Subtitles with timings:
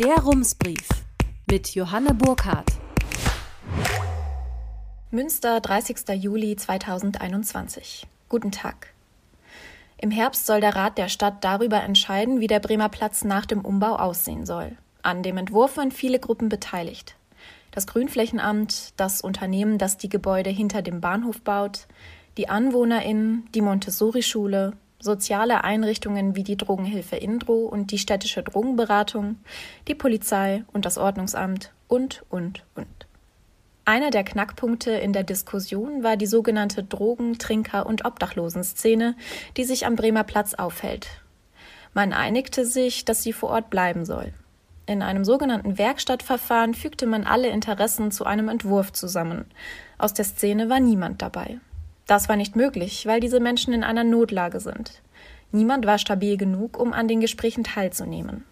[0.00, 0.88] Der Rumsbrief
[1.50, 2.66] mit Johanne Burkhardt.
[5.10, 6.08] Münster, 30.
[6.14, 8.06] Juli 2021.
[8.30, 8.94] Guten Tag.
[9.98, 13.60] Im Herbst soll der Rat der Stadt darüber entscheiden, wie der Bremer Platz nach dem
[13.60, 14.78] Umbau aussehen soll.
[15.02, 17.14] An dem Entwurf waren viele Gruppen beteiligt.
[17.70, 21.86] Das Grünflächenamt, das Unternehmen, das die Gebäude hinter dem Bahnhof baut,
[22.38, 24.72] die AnwohnerInnen, die Montessori-Schule,
[25.02, 29.36] soziale Einrichtungen wie die Drogenhilfe Indro und die städtische Drogenberatung,
[29.88, 32.86] die Polizei und das Ordnungsamt und, und, und.
[33.84, 39.16] Einer der Knackpunkte in der Diskussion war die sogenannte Drogen-, Trinker- und Obdachlosenszene,
[39.56, 41.08] die sich am Bremer Platz aufhält.
[41.92, 44.32] Man einigte sich, dass sie vor Ort bleiben soll.
[44.86, 49.46] In einem sogenannten Werkstattverfahren fügte man alle Interessen zu einem Entwurf zusammen.
[49.98, 51.58] Aus der Szene war niemand dabei.
[52.06, 55.02] Das war nicht möglich, weil diese Menschen in einer Notlage sind.
[55.52, 58.44] Niemand war stabil genug, um an den Gesprächen teilzunehmen.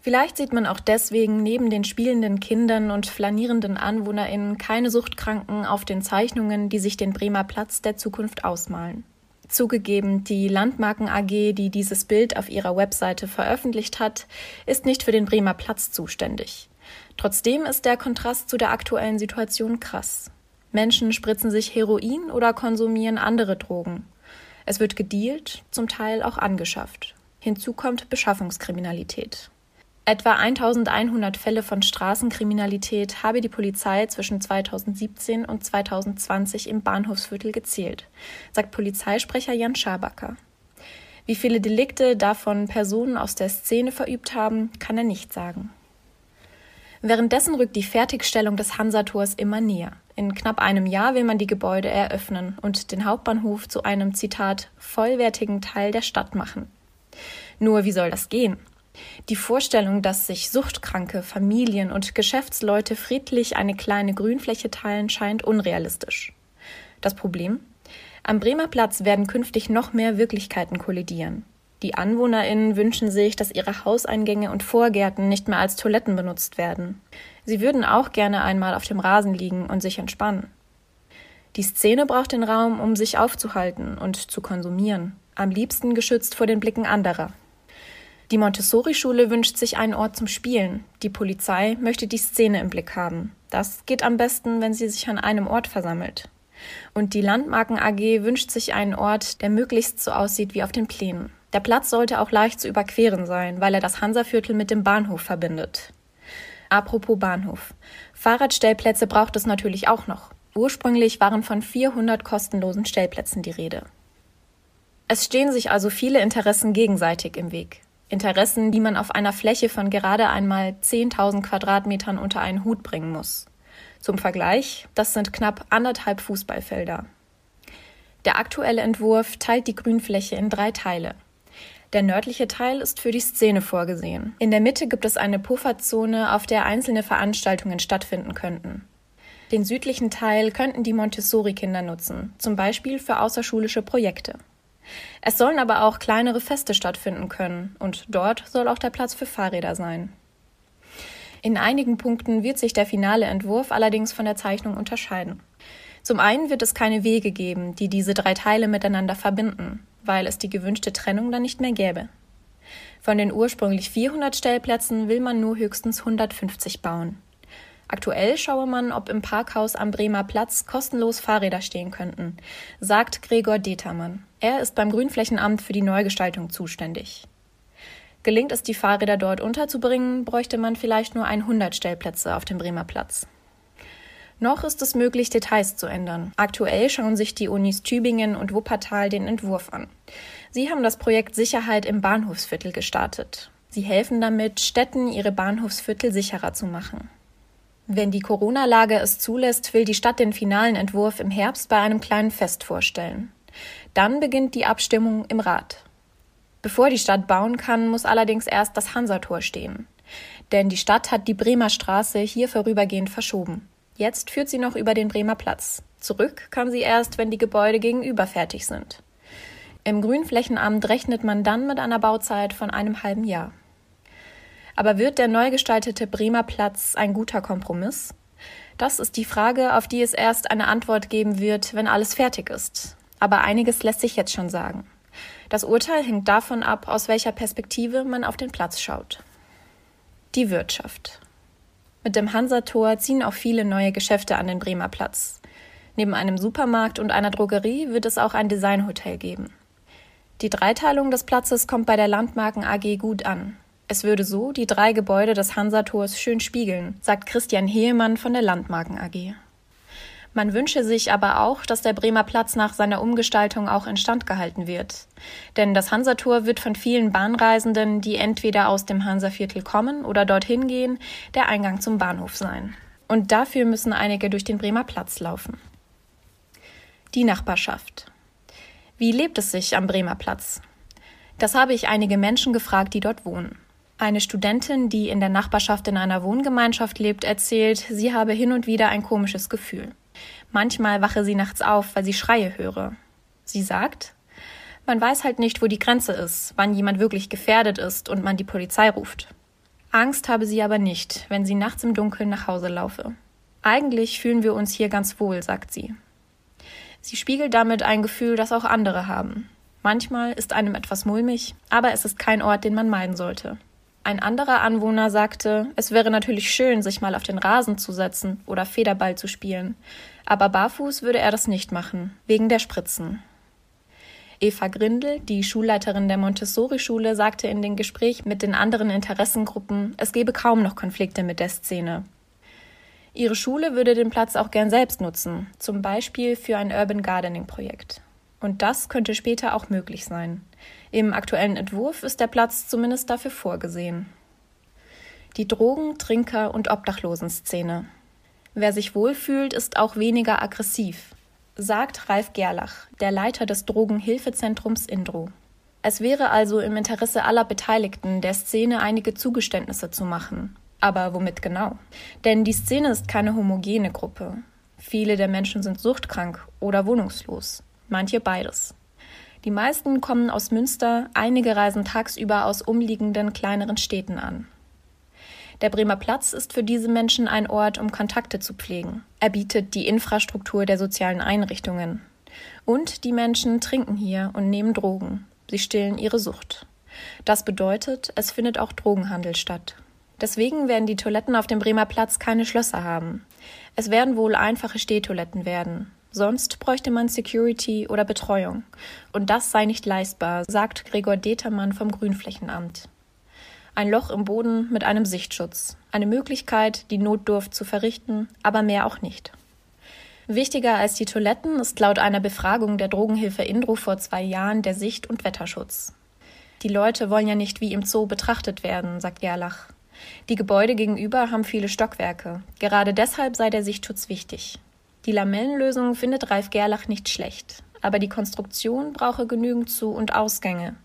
[0.00, 5.84] Vielleicht sieht man auch deswegen neben den spielenden Kindern und flanierenden AnwohnerInnen keine Suchtkranken auf
[5.84, 9.04] den Zeichnungen, die sich den Bremer Platz der Zukunft ausmalen.
[9.48, 14.26] Zugegeben, die Landmarken AG, die dieses Bild auf ihrer Webseite veröffentlicht hat,
[14.66, 16.68] ist nicht für den Bremer Platz zuständig.
[17.16, 20.32] Trotzdem ist der Kontrast zu der aktuellen Situation krass.
[20.72, 24.06] Menschen spritzen sich Heroin oder konsumieren andere Drogen.
[24.64, 27.14] Es wird gedealt, zum Teil auch angeschafft.
[27.38, 29.50] Hinzu kommt Beschaffungskriminalität.
[30.04, 38.08] Etwa 1100 Fälle von Straßenkriminalität habe die Polizei zwischen 2017 und 2020 im Bahnhofsviertel gezählt,
[38.50, 40.36] sagt Polizeisprecher Jan Schabacker.
[41.24, 45.70] Wie viele Delikte davon Personen aus der Szene verübt haben, kann er nicht sagen.
[47.00, 49.92] Währenddessen rückt die Fertigstellung des Hansators immer näher.
[50.14, 54.70] In knapp einem Jahr will man die Gebäude eröffnen und den Hauptbahnhof zu einem Zitat
[54.76, 56.70] vollwertigen Teil der Stadt machen.
[57.58, 58.58] Nur wie soll das gehen?
[59.28, 66.34] Die Vorstellung, dass sich Suchtkranke, Familien und Geschäftsleute friedlich eine kleine Grünfläche teilen, scheint unrealistisch.
[67.00, 67.60] Das Problem?
[68.22, 71.44] Am Bremer Platz werden künftig noch mehr Wirklichkeiten kollidieren.
[71.82, 77.00] Die AnwohnerInnen wünschen sich, dass ihre Hauseingänge und Vorgärten nicht mehr als Toiletten benutzt werden.
[77.44, 80.48] Sie würden auch gerne einmal auf dem Rasen liegen und sich entspannen.
[81.56, 86.46] Die Szene braucht den Raum, um sich aufzuhalten und zu konsumieren, am liebsten geschützt vor
[86.46, 87.32] den Blicken anderer.
[88.30, 90.84] Die Montessori-Schule wünscht sich einen Ort zum Spielen.
[91.02, 93.32] Die Polizei möchte die Szene im Blick haben.
[93.50, 96.30] Das geht am besten, wenn sie sich an einem Ort versammelt.
[96.94, 100.86] Und die Landmarken AG wünscht sich einen Ort, der möglichst so aussieht wie auf den
[100.86, 101.30] Plänen.
[101.52, 105.20] Der Platz sollte auch leicht zu überqueren sein, weil er das Hansaviertel mit dem Bahnhof
[105.20, 105.92] verbindet.
[106.70, 107.74] Apropos Bahnhof.
[108.14, 110.30] Fahrradstellplätze braucht es natürlich auch noch.
[110.54, 113.84] Ursprünglich waren von 400 kostenlosen Stellplätzen die Rede.
[115.08, 117.82] Es stehen sich also viele Interessen gegenseitig im Weg.
[118.08, 123.12] Interessen, die man auf einer Fläche von gerade einmal 10.000 Quadratmetern unter einen Hut bringen
[123.12, 123.46] muss.
[124.00, 127.04] Zum Vergleich, das sind knapp anderthalb Fußballfelder.
[128.24, 131.14] Der aktuelle Entwurf teilt die Grünfläche in drei Teile.
[131.92, 134.34] Der nördliche Teil ist für die Szene vorgesehen.
[134.38, 138.88] In der Mitte gibt es eine Pufferzone, auf der einzelne Veranstaltungen stattfinden könnten.
[139.50, 144.38] Den südlichen Teil könnten die Montessori-Kinder nutzen, zum Beispiel für außerschulische Projekte.
[145.20, 149.26] Es sollen aber auch kleinere Feste stattfinden können und dort soll auch der Platz für
[149.26, 150.10] Fahrräder sein.
[151.42, 155.40] In einigen Punkten wird sich der finale Entwurf allerdings von der Zeichnung unterscheiden.
[156.02, 160.38] Zum einen wird es keine Wege geben, die diese drei Teile miteinander verbinden, weil es
[160.38, 162.08] die gewünschte Trennung dann nicht mehr gäbe.
[163.00, 167.18] Von den ursprünglich 400 Stellplätzen will man nur höchstens 150 bauen.
[167.88, 172.38] Aktuell schaue man, ob im Parkhaus am Bremer Platz kostenlos Fahrräder stehen könnten,
[172.80, 174.24] sagt Gregor Determann.
[174.40, 177.24] Er ist beim Grünflächenamt für die Neugestaltung zuständig.
[178.22, 182.84] Gelingt es, die Fahrräder dort unterzubringen, bräuchte man vielleicht nur 100 Stellplätze auf dem Bremer
[182.84, 183.26] Platz.
[184.40, 186.32] Noch ist es möglich, Details zu ändern.
[186.36, 189.88] Aktuell schauen sich die Unis Tübingen und Wuppertal den Entwurf an.
[190.50, 193.50] Sie haben das Projekt Sicherheit im Bahnhofsviertel gestartet.
[193.68, 197.08] Sie helfen damit, Städten ihre Bahnhofsviertel sicherer zu machen.
[197.86, 202.00] Wenn die Corona-Lage es zulässt, will die Stadt den finalen Entwurf im Herbst bei einem
[202.00, 203.32] kleinen Fest vorstellen.
[203.94, 205.84] Dann beginnt die Abstimmung im Rat.
[206.62, 209.88] Bevor die Stadt bauen kann, muss allerdings erst das Hansator stehen.
[210.52, 213.68] Denn die Stadt hat die Bremer Straße hier vorübergehend verschoben.
[214.02, 215.84] Jetzt führt sie noch über den Bremer Platz.
[216.00, 219.00] Zurück kann sie erst, wenn die Gebäude gegenüber fertig sind.
[219.84, 223.52] Im Grünflächenamt rechnet man dann mit einer Bauzeit von einem halben Jahr.
[224.74, 228.12] Aber wird der neu gestaltete Bremer Platz ein guter Kompromiss?
[228.76, 232.50] Das ist die Frage, auf die es erst eine Antwort geben wird, wenn alles fertig
[232.50, 232.96] ist.
[233.20, 234.84] Aber einiges lässt sich jetzt schon sagen.
[235.48, 239.22] Das Urteil hängt davon ab, aus welcher Perspektive man auf den Platz schaut.
[240.34, 241.21] Die Wirtschaft.
[242.04, 245.40] Mit dem Hansator ziehen auch viele neue Geschäfte an den Bremer Platz.
[245.96, 249.50] Neben einem Supermarkt und einer Drogerie wird es auch ein Designhotel geben.
[250.40, 253.56] Die Dreiteilung des Platzes kommt bei der Landmarken AG gut an.
[253.86, 258.42] Es würde so die drei Gebäude des Hansators schön spiegeln, sagt Christian Heemann von der
[258.42, 259.34] Landmarken AG.
[260.34, 264.66] Man wünsche sich aber auch, dass der Bremer Platz nach seiner Umgestaltung auch instand gehalten
[264.66, 265.06] wird.
[265.56, 270.68] Denn das Hansator wird von vielen Bahnreisenden, die entweder aus dem Hansaviertel kommen oder dorthin
[270.68, 270.98] gehen,
[271.34, 272.74] der Eingang zum Bahnhof sein.
[273.08, 275.58] Und dafür müssen einige durch den Bremer Platz laufen.
[277.14, 278.06] Die Nachbarschaft.
[278.96, 280.62] Wie lebt es sich am Bremer Platz?
[281.38, 283.58] Das habe ich einige Menschen gefragt, die dort wohnen.
[283.98, 288.66] Eine Studentin, die in der Nachbarschaft in einer Wohngemeinschaft lebt, erzählt, sie habe hin und
[288.66, 289.92] wieder ein komisches Gefühl.
[290.52, 292.92] Manchmal wache sie nachts auf, weil sie Schreie höre.
[293.44, 294.14] Sie sagt,
[294.86, 298.36] man weiß halt nicht, wo die Grenze ist, wann jemand wirklich gefährdet ist und man
[298.36, 299.28] die Polizei ruft.
[299.90, 303.14] Angst habe sie aber nicht, wenn sie nachts im Dunkeln nach Hause laufe.
[303.62, 305.94] Eigentlich fühlen wir uns hier ganz wohl, sagt sie.
[307.00, 309.48] Sie spiegelt damit ein Gefühl, das auch andere haben.
[309.82, 313.58] Manchmal ist einem etwas mulmig, aber es ist kein Ort, den man meiden sollte.
[314.04, 318.40] Ein anderer Anwohner sagte, es wäre natürlich schön, sich mal auf den Rasen zu setzen
[318.46, 319.76] oder Federball zu spielen,
[320.32, 323.22] aber barfuß würde er das nicht machen, wegen der Spritzen.
[324.40, 330.12] Eva Grindel, die Schulleiterin der Montessori-Schule, sagte in dem Gespräch mit den anderen Interessengruppen, es
[330.12, 332.06] gebe kaum noch Konflikte mit der Szene.
[333.12, 338.00] Ihre Schule würde den Platz auch gern selbst nutzen, zum Beispiel für ein Urban Gardening-Projekt.
[338.40, 340.40] Und das könnte später auch möglich sein.
[340.92, 344.06] Im aktuellen Entwurf ist der Platz zumindest dafür vorgesehen.
[345.36, 347.84] Die Drogen-, Trinker- und Obdachlosenszene.
[348.54, 351.14] Wer sich wohlfühlt, ist auch weniger aggressiv,
[351.56, 355.30] sagt Ralf Gerlach, der Leiter des Drogenhilfezentrums Indro.
[355.80, 360.54] Es wäre also im Interesse aller Beteiligten, der Szene einige Zugeständnisse zu machen.
[360.80, 361.78] Aber womit genau?
[362.24, 364.36] Denn die Szene ist keine homogene Gruppe.
[364.76, 368.74] Viele der Menschen sind suchtkrank oder wohnungslos, manche beides.
[369.44, 374.46] Die meisten kommen aus Münster, einige reisen tagsüber aus umliegenden kleineren Städten an.
[375.60, 379.04] Der Bremer Platz ist für diese Menschen ein Ort, um Kontakte zu pflegen.
[379.20, 382.00] Er bietet die Infrastruktur der sozialen Einrichtungen.
[382.64, 385.26] Und die Menschen trinken hier und nehmen Drogen.
[385.50, 386.66] Sie stillen ihre Sucht.
[387.24, 389.76] Das bedeutet, es findet auch Drogenhandel statt.
[390.20, 393.26] Deswegen werden die Toiletten auf dem Bremer Platz keine Schlösser haben.
[393.74, 395.90] Es werden wohl einfache Stehtoiletten werden.
[396.12, 398.64] Sonst bräuchte man Security oder Betreuung.
[399.12, 402.88] Und das sei nicht leistbar, sagt Gregor Determann vom Grünflächenamt.
[403.74, 405.78] Ein Loch im Boden mit einem Sichtschutz.
[405.92, 409.32] Eine Möglichkeit, die Notdurft zu verrichten, aber mehr auch nicht.
[410.26, 414.74] Wichtiger als die Toiletten ist laut einer Befragung der Drogenhilfe Indro vor zwei Jahren der
[414.74, 415.94] Sicht- und Wetterschutz.
[416.62, 419.68] Die Leute wollen ja nicht wie im Zoo betrachtet werden, sagt Gerlach.
[420.28, 422.42] Die Gebäude gegenüber haben viele Stockwerke.
[422.60, 424.58] Gerade deshalb sei der Sichtschutz wichtig.
[425.06, 430.76] Die Lamellenlösung findet Ralf Gerlach nicht schlecht, aber die Konstruktion brauche genügend Zu- und Ausgänge.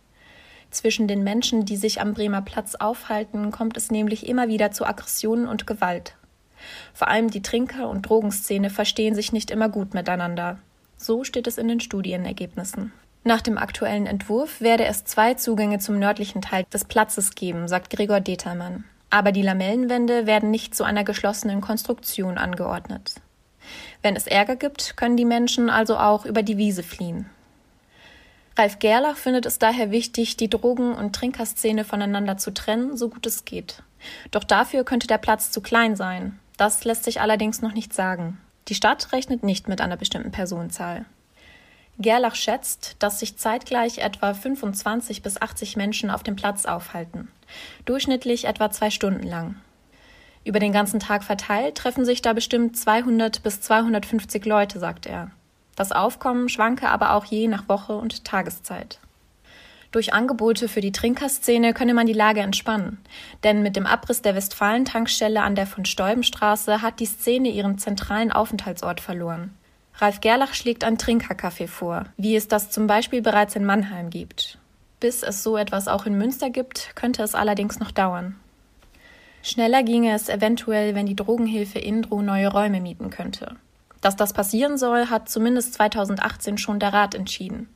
[0.69, 4.86] Zwischen den Menschen, die sich am Bremer Platz aufhalten, kommt es nämlich immer wieder zu
[4.86, 6.16] Aggressionen und Gewalt.
[6.94, 10.60] Vor allem die Trinker- und Drogenszene verstehen sich nicht immer gut miteinander.
[10.98, 12.92] So steht es in den Studienergebnissen.
[13.24, 17.90] Nach dem aktuellen Entwurf werde es zwei Zugänge zum nördlichen Teil des Platzes geben, sagt
[17.90, 18.86] Gregor Determann.
[19.10, 23.16] Aber die Lamellenwände werden nicht zu einer geschlossenen Konstruktion angeordnet.
[24.02, 27.30] Wenn es Ärger gibt, können die Menschen also auch über die Wiese fliehen.
[28.57, 33.28] Ralf Gerlach findet es daher wichtig, die Drogen- und Trinkerszene voneinander zu trennen, so gut
[33.28, 33.83] es geht.
[34.31, 36.40] Doch dafür könnte der Platz zu klein sein.
[36.57, 38.40] Das lässt sich allerdings noch nicht sagen.
[38.68, 41.06] Die Stadt rechnet nicht mit einer bestimmten Personenzahl.
[41.99, 47.28] Gerlach schätzt, dass sich zeitgleich etwa 25 bis 80 Menschen auf dem Platz aufhalten,
[47.85, 49.56] durchschnittlich etwa zwei Stunden lang.
[50.44, 55.31] Über den ganzen Tag verteilt treffen sich da bestimmt 200 bis 250 Leute, sagt er.
[55.78, 59.00] Das Aufkommen schwanke aber auch je nach Woche und Tageszeit.
[59.92, 62.98] Durch Angebote für die Trinkerszene könne man die Lage entspannen,
[63.44, 68.31] denn mit dem Abriss der Westfalen-Tankstelle an der von Steubenstraße hat die Szene ihren zentralen
[68.31, 69.54] Aufenthaltsort verloren.
[69.94, 74.57] Ralf Gerlach schlägt ein Trinkercafé vor, wie es das zum Beispiel bereits in Mannheim gibt.
[75.00, 78.36] Bis es so etwas auch in Münster gibt, könnte es allerdings noch dauern.
[79.44, 83.56] Schneller ginge es eventuell, wenn die Drogenhilfe Indro neue Räume mieten könnte.
[84.01, 87.69] Dass das passieren soll, hat zumindest 2018 schon der Rat entschieden.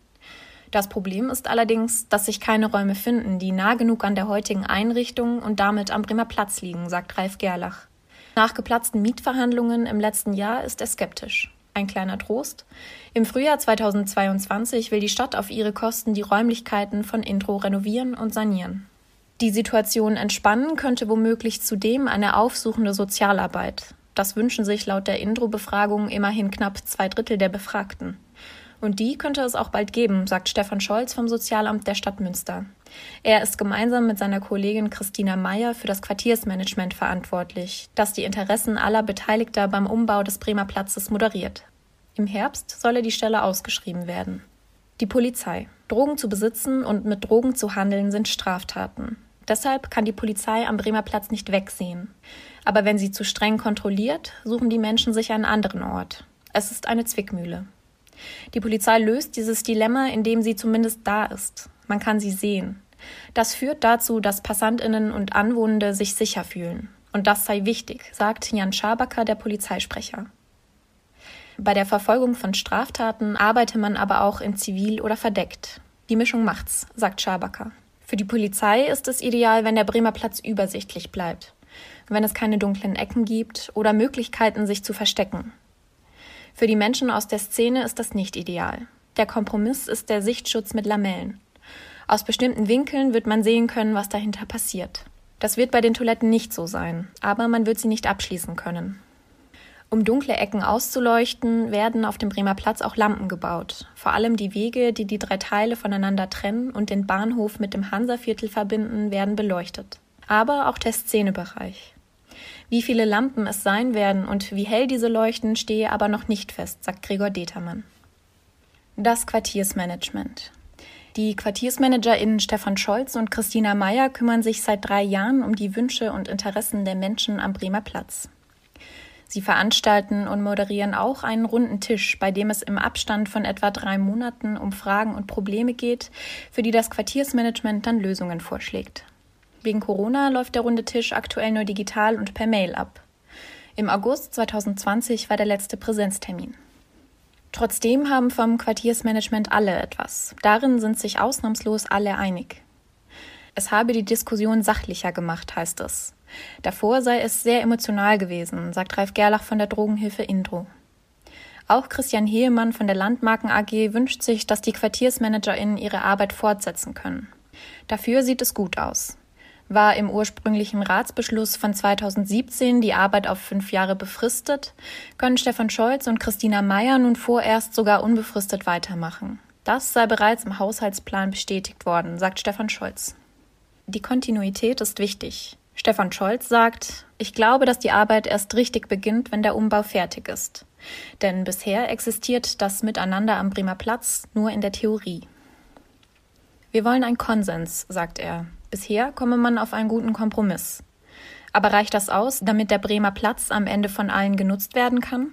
[0.71, 4.65] Das Problem ist allerdings, dass sich keine Räume finden, die nah genug an der heutigen
[4.65, 7.87] Einrichtung und damit am Bremer Platz liegen, sagt Ralf Gerlach.
[8.35, 11.53] Nach geplatzten Mietverhandlungen im letzten Jahr ist er skeptisch.
[11.73, 12.65] Ein kleiner Trost.
[13.13, 18.33] Im Frühjahr 2022 will die Stadt auf ihre Kosten die Räumlichkeiten von Intro renovieren und
[18.33, 18.87] sanieren.
[19.41, 23.95] Die Situation entspannen könnte womöglich zudem eine aufsuchende Sozialarbeit.
[24.21, 28.17] Das wünschen sich laut der Indro-Befragung immerhin knapp zwei Drittel der Befragten.
[28.79, 32.65] Und die könnte es auch bald geben, sagt Stefan Scholz vom Sozialamt der Stadt Münster.
[33.23, 38.77] Er ist gemeinsam mit seiner Kollegin Christina Meyer für das Quartiersmanagement verantwortlich, das die Interessen
[38.77, 41.63] aller Beteiligter beim Umbau des Bremer Platzes moderiert.
[42.13, 44.43] Im Herbst solle die Stelle ausgeschrieben werden.
[44.99, 45.67] Die Polizei.
[45.87, 49.17] Drogen zu besitzen und mit Drogen zu handeln sind Straftaten.
[49.47, 52.13] Deshalb kann die Polizei am Bremer Platz nicht wegsehen.
[52.63, 56.25] Aber wenn sie zu streng kontrolliert, suchen die Menschen sich einen anderen Ort.
[56.53, 57.65] Es ist eine Zwickmühle.
[58.53, 61.69] Die Polizei löst dieses Dilemma, indem sie zumindest da ist.
[61.87, 62.81] Man kann sie sehen.
[63.33, 66.89] Das führt dazu, dass Passantinnen und Anwohnende sich sicher fühlen.
[67.13, 70.27] Und das sei wichtig, sagt Jan Schabacker, der Polizeisprecher.
[71.57, 75.81] Bei der Verfolgung von Straftaten arbeite man aber auch in Zivil oder verdeckt.
[76.09, 77.71] Die Mischung macht's, sagt Schabacker.
[78.05, 81.53] Für die Polizei ist es ideal, wenn der Bremer Platz übersichtlich bleibt,
[82.07, 85.53] wenn es keine dunklen Ecken gibt oder Möglichkeiten, sich zu verstecken.
[86.53, 88.87] Für die Menschen aus der Szene ist das nicht ideal.
[89.17, 91.39] Der Kompromiss ist der Sichtschutz mit Lamellen.
[92.07, 95.05] Aus bestimmten Winkeln wird man sehen können, was dahinter passiert.
[95.39, 98.99] Das wird bei den Toiletten nicht so sein, aber man wird sie nicht abschließen können.
[99.89, 103.87] Um dunkle Ecken auszuleuchten, werden auf dem Bremer Platz auch Lampen gebaut.
[103.93, 107.91] Vor allem die Wege, die die drei Teile voneinander trennen und den Bahnhof mit dem
[107.91, 109.99] Hansaviertel verbinden, werden beleuchtet.
[110.31, 111.93] Aber auch der Szenebereich.
[112.69, 116.53] Wie viele Lampen es sein werden und wie hell diese leuchten, stehe aber noch nicht
[116.53, 117.83] fest, sagt Gregor Determann.
[118.95, 120.53] Das Quartiersmanagement.
[121.17, 126.13] Die QuartiersmanagerInnen Stefan Scholz und Christina Meyer kümmern sich seit drei Jahren um die Wünsche
[126.13, 128.29] und Interessen der Menschen am Bremer Platz.
[129.27, 133.69] Sie veranstalten und moderieren auch einen runden Tisch, bei dem es im Abstand von etwa
[133.69, 136.09] drei Monaten um Fragen und Probleme geht,
[136.53, 139.03] für die das Quartiersmanagement dann Lösungen vorschlägt.
[139.63, 143.01] Wegen Corona läuft der runde Tisch aktuell nur digital und per Mail ab.
[143.75, 146.55] Im August 2020 war der letzte Präsenztermin.
[147.51, 150.35] Trotzdem haben vom Quartiersmanagement alle etwas.
[150.41, 152.63] Darin sind sich ausnahmslos alle einig.
[153.53, 156.13] Es habe die Diskussion sachlicher gemacht, heißt es.
[156.61, 160.65] Davor sei es sehr emotional gewesen, sagt Ralf Gerlach von der Drogenhilfe Indro.
[161.67, 166.93] Auch Christian Heemann von der Landmarken AG wünscht sich, dass die QuartiersmanagerInnen ihre Arbeit fortsetzen
[166.93, 167.27] können.
[167.87, 169.17] Dafür sieht es gut aus
[169.73, 174.73] war im ursprünglichen Ratsbeschluss von 2017 die Arbeit auf fünf Jahre befristet,
[175.17, 179.39] können Stefan Scholz und Christina Mayer nun vorerst sogar unbefristet weitermachen.
[179.63, 183.15] Das sei bereits im Haushaltsplan bestätigt worden, sagt Stefan Scholz.
[183.87, 185.57] Die Kontinuität ist wichtig.
[185.75, 190.27] Stefan Scholz sagt, ich glaube, dass die Arbeit erst richtig beginnt, wenn der Umbau fertig
[190.27, 190.65] ist.
[191.21, 195.21] Denn bisher existiert das Miteinander am Bremer Platz nur in der Theorie.
[196.71, 198.45] Wir wollen einen Konsens, sagt er.
[198.71, 200.81] Bisher komme man auf einen guten Kompromiss.
[201.53, 205.27] Aber reicht das aus, damit der Bremer Platz am Ende von allen genutzt werden kann?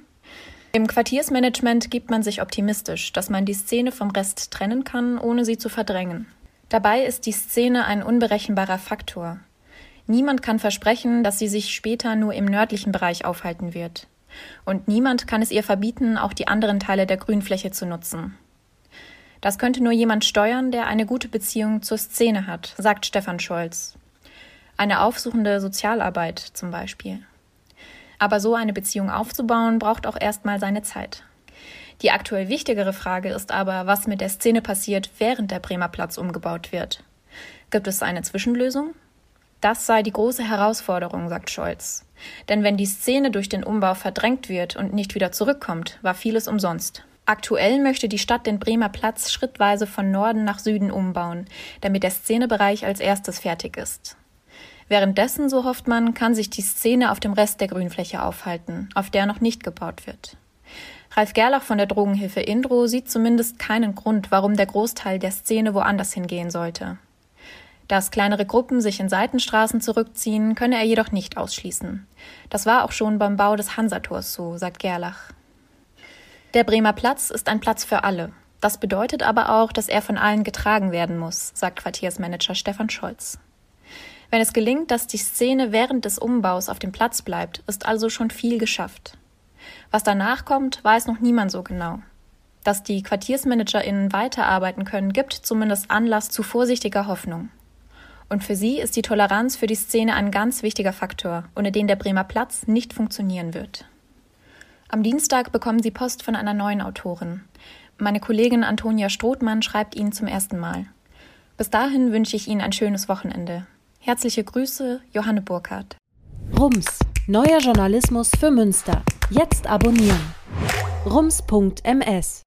[0.72, 5.44] Im Quartiersmanagement gibt man sich optimistisch, dass man die Szene vom Rest trennen kann, ohne
[5.44, 6.26] sie zu verdrängen.
[6.68, 9.38] Dabei ist die Szene ein unberechenbarer Faktor.
[10.06, 14.08] Niemand kann versprechen, dass sie sich später nur im nördlichen Bereich aufhalten wird.
[14.64, 18.36] Und niemand kann es ihr verbieten, auch die anderen Teile der Grünfläche zu nutzen.
[19.40, 23.94] Das könnte nur jemand steuern, der eine gute Beziehung zur Szene hat, sagt Stefan Scholz.
[24.76, 27.20] Eine aufsuchende Sozialarbeit zum Beispiel.
[28.18, 31.24] Aber so eine Beziehung aufzubauen, braucht auch erstmal seine Zeit.
[32.02, 36.16] Die aktuell wichtigere Frage ist aber, was mit der Szene passiert, während der Bremer Platz
[36.16, 37.02] umgebaut wird.
[37.70, 38.94] Gibt es eine Zwischenlösung?
[39.60, 42.04] Das sei die große Herausforderung, sagt Scholz.
[42.48, 46.46] Denn wenn die Szene durch den Umbau verdrängt wird und nicht wieder zurückkommt, war vieles
[46.46, 47.04] umsonst.
[47.28, 51.44] Aktuell möchte die Stadt den Bremer Platz schrittweise von Norden nach Süden umbauen,
[51.82, 54.16] damit der Szenebereich als erstes fertig ist.
[54.88, 59.10] Währenddessen, so hofft man, kann sich die Szene auf dem Rest der Grünfläche aufhalten, auf
[59.10, 60.38] der noch nicht gebaut wird.
[61.10, 65.74] Ralf Gerlach von der Drogenhilfe Indro sieht zumindest keinen Grund, warum der Großteil der Szene
[65.74, 66.96] woanders hingehen sollte.
[67.88, 72.06] Dass kleinere Gruppen sich in Seitenstraßen zurückziehen, könne er jedoch nicht ausschließen.
[72.48, 75.34] Das war auch schon beim Bau des Hansators so, sagt Gerlach.
[76.54, 78.32] Der Bremer Platz ist ein Platz für alle.
[78.62, 83.38] Das bedeutet aber auch, dass er von allen getragen werden muss, sagt Quartiersmanager Stefan Scholz.
[84.30, 88.08] Wenn es gelingt, dass die Szene während des Umbaus auf dem Platz bleibt, ist also
[88.08, 89.18] schon viel geschafft.
[89.90, 92.00] Was danach kommt, weiß noch niemand so genau.
[92.64, 97.50] Dass die QuartiersmanagerInnen weiterarbeiten können, gibt zumindest Anlass zu vorsichtiger Hoffnung.
[98.30, 101.88] Und für sie ist die Toleranz für die Szene ein ganz wichtiger Faktor, ohne den
[101.88, 103.86] der Bremer Platz nicht funktionieren wird.
[104.90, 107.42] Am Dienstag bekommen Sie Post von einer neuen Autorin.
[107.98, 110.86] Meine Kollegin Antonia Strothmann schreibt Ihnen zum ersten Mal.
[111.58, 113.66] Bis dahin wünsche ich Ihnen ein schönes Wochenende.
[113.98, 115.96] Herzliche Grüße, Johanne Burkhardt.
[116.58, 119.02] Rums, neuer Journalismus für Münster.
[119.28, 120.34] Jetzt abonnieren.
[121.04, 122.46] rums.ms